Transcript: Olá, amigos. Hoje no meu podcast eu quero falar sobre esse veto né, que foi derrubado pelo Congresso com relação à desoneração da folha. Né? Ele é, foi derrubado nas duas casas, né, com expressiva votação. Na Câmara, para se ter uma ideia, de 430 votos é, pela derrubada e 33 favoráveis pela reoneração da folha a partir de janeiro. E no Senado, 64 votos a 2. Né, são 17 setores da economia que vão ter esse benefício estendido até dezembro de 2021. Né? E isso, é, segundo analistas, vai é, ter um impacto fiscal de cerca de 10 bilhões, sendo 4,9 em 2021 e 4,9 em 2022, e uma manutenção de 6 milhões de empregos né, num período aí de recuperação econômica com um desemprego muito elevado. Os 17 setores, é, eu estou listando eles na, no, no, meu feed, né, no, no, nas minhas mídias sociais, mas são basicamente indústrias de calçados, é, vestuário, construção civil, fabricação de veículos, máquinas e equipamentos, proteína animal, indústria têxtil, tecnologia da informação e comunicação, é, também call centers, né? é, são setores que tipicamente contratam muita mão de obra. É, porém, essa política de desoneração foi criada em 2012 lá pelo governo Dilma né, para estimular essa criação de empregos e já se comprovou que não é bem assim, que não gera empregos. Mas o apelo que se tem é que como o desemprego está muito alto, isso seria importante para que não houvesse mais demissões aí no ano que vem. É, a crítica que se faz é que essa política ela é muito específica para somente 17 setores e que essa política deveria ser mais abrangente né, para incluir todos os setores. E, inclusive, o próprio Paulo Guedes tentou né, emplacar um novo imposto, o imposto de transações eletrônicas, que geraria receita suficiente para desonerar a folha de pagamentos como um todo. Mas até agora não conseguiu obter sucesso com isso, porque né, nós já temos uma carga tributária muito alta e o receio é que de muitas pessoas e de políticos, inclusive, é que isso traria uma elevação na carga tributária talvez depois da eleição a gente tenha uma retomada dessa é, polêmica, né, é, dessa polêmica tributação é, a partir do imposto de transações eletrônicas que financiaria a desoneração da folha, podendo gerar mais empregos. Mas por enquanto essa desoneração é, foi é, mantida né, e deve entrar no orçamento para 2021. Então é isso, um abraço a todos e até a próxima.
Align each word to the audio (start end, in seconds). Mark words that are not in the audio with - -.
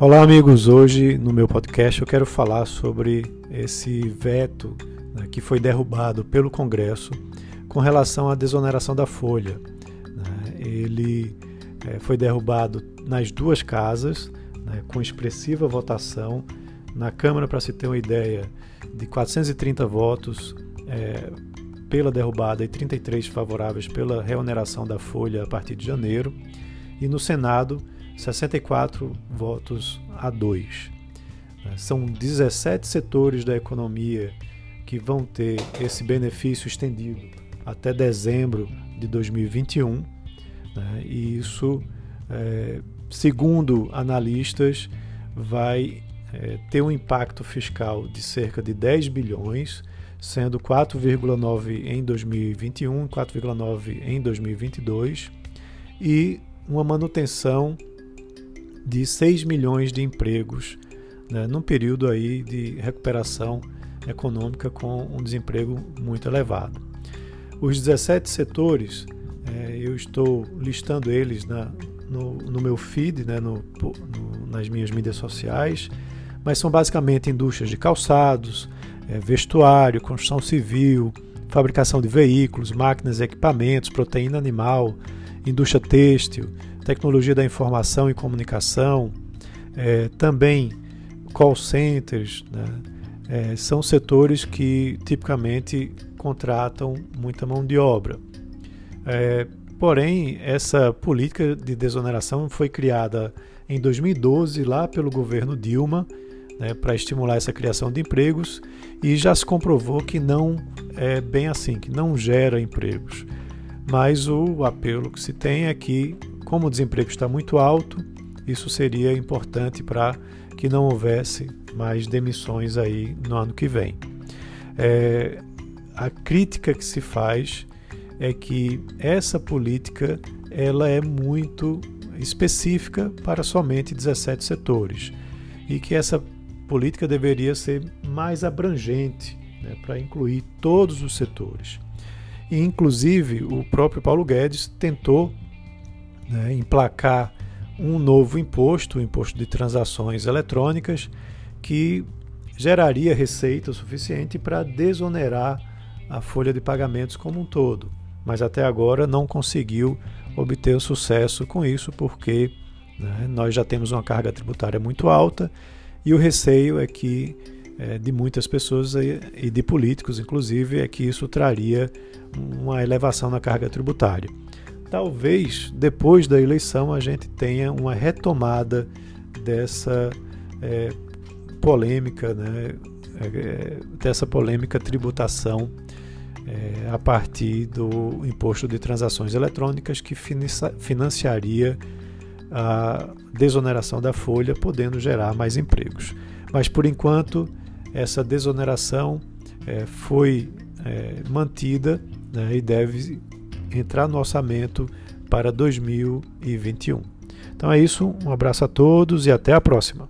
Olá, 0.00 0.22
amigos. 0.22 0.68
Hoje 0.68 1.18
no 1.18 1.32
meu 1.32 1.48
podcast 1.48 2.00
eu 2.00 2.06
quero 2.06 2.24
falar 2.24 2.66
sobre 2.66 3.24
esse 3.50 4.08
veto 4.08 4.76
né, 5.12 5.26
que 5.26 5.40
foi 5.40 5.58
derrubado 5.58 6.24
pelo 6.24 6.48
Congresso 6.48 7.10
com 7.68 7.80
relação 7.80 8.30
à 8.30 8.36
desoneração 8.36 8.94
da 8.94 9.06
folha. 9.06 9.60
Né? 10.06 10.54
Ele 10.60 11.36
é, 11.84 11.98
foi 11.98 12.16
derrubado 12.16 12.80
nas 13.08 13.32
duas 13.32 13.60
casas, 13.60 14.30
né, 14.64 14.84
com 14.86 15.02
expressiva 15.02 15.66
votação. 15.66 16.44
Na 16.94 17.10
Câmara, 17.10 17.48
para 17.48 17.58
se 17.58 17.72
ter 17.72 17.88
uma 17.88 17.98
ideia, 17.98 18.48
de 18.94 19.04
430 19.04 19.84
votos 19.84 20.54
é, 20.86 21.28
pela 21.90 22.12
derrubada 22.12 22.62
e 22.62 22.68
33 22.68 23.26
favoráveis 23.26 23.88
pela 23.88 24.22
reoneração 24.22 24.86
da 24.86 25.00
folha 25.00 25.42
a 25.42 25.46
partir 25.48 25.74
de 25.74 25.84
janeiro. 25.84 26.32
E 27.00 27.08
no 27.08 27.18
Senado, 27.18 27.82
64 28.18 29.12
votos 29.30 30.00
a 30.16 30.28
2. 30.28 30.90
Né, 31.64 31.74
são 31.76 32.04
17 32.04 32.86
setores 32.86 33.44
da 33.44 33.56
economia 33.56 34.32
que 34.84 34.98
vão 34.98 35.24
ter 35.24 35.60
esse 35.80 36.02
benefício 36.02 36.66
estendido 36.66 37.20
até 37.64 37.92
dezembro 37.92 38.68
de 38.98 39.06
2021. 39.06 40.04
Né? 40.74 41.02
E 41.04 41.38
isso, 41.38 41.80
é, 42.28 42.80
segundo 43.08 43.88
analistas, 43.92 44.90
vai 45.36 46.02
é, 46.32 46.58
ter 46.70 46.82
um 46.82 46.90
impacto 46.90 47.44
fiscal 47.44 48.08
de 48.08 48.20
cerca 48.20 48.60
de 48.60 48.74
10 48.74 49.08
bilhões, 49.08 49.84
sendo 50.20 50.58
4,9 50.58 51.86
em 51.86 52.02
2021 52.02 53.04
e 53.04 53.08
4,9 53.08 54.02
em 54.02 54.20
2022, 54.20 55.30
e 56.00 56.40
uma 56.68 56.82
manutenção 56.82 57.76
de 58.88 59.04
6 59.04 59.44
milhões 59.44 59.92
de 59.92 60.02
empregos 60.02 60.78
né, 61.30 61.46
num 61.46 61.60
período 61.60 62.08
aí 62.08 62.42
de 62.42 62.76
recuperação 62.80 63.60
econômica 64.06 64.70
com 64.70 65.02
um 65.14 65.22
desemprego 65.22 65.78
muito 66.00 66.26
elevado. 66.26 66.80
Os 67.60 67.76
17 67.78 68.30
setores, 68.30 69.04
é, 69.44 69.76
eu 69.76 69.94
estou 69.94 70.46
listando 70.58 71.10
eles 71.10 71.44
na, 71.44 71.70
no, 72.08 72.34
no, 72.34 72.60
meu 72.62 72.76
feed, 72.78 73.24
né, 73.24 73.38
no, 73.38 73.62
no, 73.82 74.46
nas 74.46 74.70
minhas 74.70 74.90
mídias 74.90 75.16
sociais, 75.16 75.90
mas 76.42 76.56
são 76.58 76.70
basicamente 76.70 77.28
indústrias 77.28 77.68
de 77.68 77.76
calçados, 77.76 78.68
é, 79.06 79.18
vestuário, 79.18 80.00
construção 80.00 80.40
civil, 80.40 81.12
fabricação 81.48 82.00
de 82.00 82.08
veículos, 82.08 82.72
máquinas 82.72 83.20
e 83.20 83.24
equipamentos, 83.24 83.90
proteína 83.90 84.38
animal, 84.38 84.94
indústria 85.48 85.80
têxtil, 85.80 86.48
tecnologia 86.84 87.34
da 87.34 87.44
informação 87.44 88.08
e 88.08 88.14
comunicação, 88.14 89.12
é, 89.76 90.08
também 90.16 90.72
call 91.32 91.54
centers, 91.54 92.44
né? 92.50 92.64
é, 93.28 93.56
são 93.56 93.82
setores 93.82 94.44
que 94.44 94.98
tipicamente 95.04 95.92
contratam 96.16 96.94
muita 97.16 97.46
mão 97.46 97.64
de 97.64 97.78
obra. 97.78 98.18
É, 99.06 99.46
porém, 99.78 100.38
essa 100.42 100.92
política 100.92 101.54
de 101.54 101.76
desoneração 101.76 102.48
foi 102.48 102.68
criada 102.68 103.32
em 103.68 103.80
2012 103.80 104.64
lá 104.64 104.88
pelo 104.88 105.10
governo 105.10 105.56
Dilma 105.56 106.06
né, 106.58 106.74
para 106.74 106.94
estimular 106.94 107.36
essa 107.36 107.52
criação 107.52 107.92
de 107.92 108.00
empregos 108.00 108.60
e 109.02 109.16
já 109.16 109.34
se 109.34 109.46
comprovou 109.46 110.02
que 110.02 110.18
não 110.18 110.56
é 110.96 111.20
bem 111.20 111.46
assim, 111.46 111.78
que 111.78 111.90
não 111.90 112.16
gera 112.16 112.60
empregos. 112.60 113.24
Mas 113.90 114.28
o 114.28 114.64
apelo 114.64 115.10
que 115.10 115.20
se 115.20 115.32
tem 115.32 115.66
é 115.66 115.74
que 115.74 116.16
como 116.48 116.66
o 116.66 116.70
desemprego 116.70 117.10
está 117.10 117.28
muito 117.28 117.58
alto, 117.58 117.98
isso 118.46 118.70
seria 118.70 119.12
importante 119.12 119.82
para 119.82 120.16
que 120.56 120.66
não 120.66 120.84
houvesse 120.84 121.46
mais 121.74 122.06
demissões 122.06 122.78
aí 122.78 123.14
no 123.28 123.36
ano 123.36 123.52
que 123.52 123.68
vem. 123.68 123.96
É, 124.78 125.42
a 125.94 126.08
crítica 126.08 126.72
que 126.72 126.84
se 126.84 127.02
faz 127.02 127.66
é 128.18 128.32
que 128.32 128.80
essa 128.98 129.38
política 129.38 130.18
ela 130.50 130.88
é 130.88 131.02
muito 131.02 131.82
específica 132.18 133.10
para 133.22 133.42
somente 133.42 133.94
17 133.94 134.42
setores 134.42 135.12
e 135.68 135.78
que 135.78 135.94
essa 135.94 136.22
política 136.66 137.06
deveria 137.06 137.54
ser 137.54 137.84
mais 138.06 138.42
abrangente 138.42 139.38
né, 139.62 139.76
para 139.84 139.98
incluir 139.98 140.42
todos 140.62 141.02
os 141.02 141.14
setores. 141.14 141.78
E, 142.50 142.60
inclusive, 142.60 143.44
o 143.44 143.64
próprio 143.64 144.00
Paulo 144.00 144.24
Guedes 144.24 144.66
tentou 144.66 145.32
né, 146.28 146.52
emplacar 146.52 147.32
um 147.78 147.98
novo 147.98 148.38
imposto, 148.38 148.98
o 148.98 149.02
imposto 149.02 149.38
de 149.38 149.46
transações 149.46 150.26
eletrônicas, 150.26 151.08
que 151.62 152.04
geraria 152.56 153.14
receita 153.14 153.72
suficiente 153.72 154.38
para 154.38 154.62
desonerar 154.62 155.60
a 156.10 156.20
folha 156.20 156.52
de 156.52 156.60
pagamentos 156.60 157.16
como 157.16 157.40
um 157.40 157.44
todo. 157.44 157.90
Mas 158.24 158.42
até 158.42 158.64
agora 158.64 159.06
não 159.06 159.26
conseguiu 159.26 159.98
obter 160.36 160.80
sucesso 160.80 161.46
com 161.46 161.64
isso, 161.64 161.92
porque 161.92 162.50
né, 162.98 163.26
nós 163.28 163.54
já 163.54 163.64
temos 163.64 163.92
uma 163.92 164.02
carga 164.02 164.32
tributária 164.32 164.80
muito 164.80 165.08
alta 165.08 165.50
e 166.04 166.12
o 166.12 166.18
receio 166.18 166.80
é 166.80 166.86
que 166.86 167.36
de 168.00 168.10
muitas 168.10 168.46
pessoas 168.46 168.94
e 168.94 169.50
de 169.50 169.62
políticos, 169.62 170.18
inclusive, 170.18 170.80
é 170.80 170.88
que 170.88 171.04
isso 171.04 171.28
traria 171.28 171.88
uma 172.60 172.82
elevação 172.82 173.30
na 173.30 173.38
carga 173.38 173.70
tributária 173.70 174.28
talvez 174.90 175.70
depois 175.74 176.26
da 176.26 176.40
eleição 176.40 176.92
a 176.92 177.00
gente 177.00 177.28
tenha 177.28 177.72
uma 177.72 177.94
retomada 177.94 178.88
dessa 179.44 180.10
é, 180.60 180.88
polêmica, 181.60 182.34
né, 182.34 182.74
é, 183.20 183.80
dessa 183.98 184.26
polêmica 184.26 184.78
tributação 184.78 185.70
é, 186.46 186.90
a 186.90 186.98
partir 186.98 187.66
do 187.66 188.24
imposto 188.26 188.66
de 188.66 188.78
transações 188.78 189.34
eletrônicas 189.34 190.00
que 190.00 190.14
financiaria 190.14 191.78
a 192.50 193.10
desoneração 193.32 194.00
da 194.00 194.12
folha, 194.12 194.54
podendo 194.54 194.98
gerar 194.98 195.34
mais 195.34 195.58
empregos. 195.58 196.14
Mas 196.50 196.66
por 196.66 196.86
enquanto 196.86 197.46
essa 197.92 198.22
desoneração 198.22 199.20
é, 199.66 199.86
foi 199.86 200.48
é, 200.84 201.22
mantida 201.28 202.02
né, 202.32 202.56
e 202.56 202.60
deve 202.60 203.20
entrar 203.70 204.08
no 204.08 204.18
orçamento 204.18 204.88
para 205.28 205.52
2021. 205.52 207.02
Então 207.54 207.70
é 207.72 207.78
isso, 207.78 208.14
um 208.24 208.30
abraço 208.30 208.64
a 208.64 208.68
todos 208.68 209.26
e 209.26 209.32
até 209.32 209.52
a 209.52 209.60
próxima. 209.60 210.08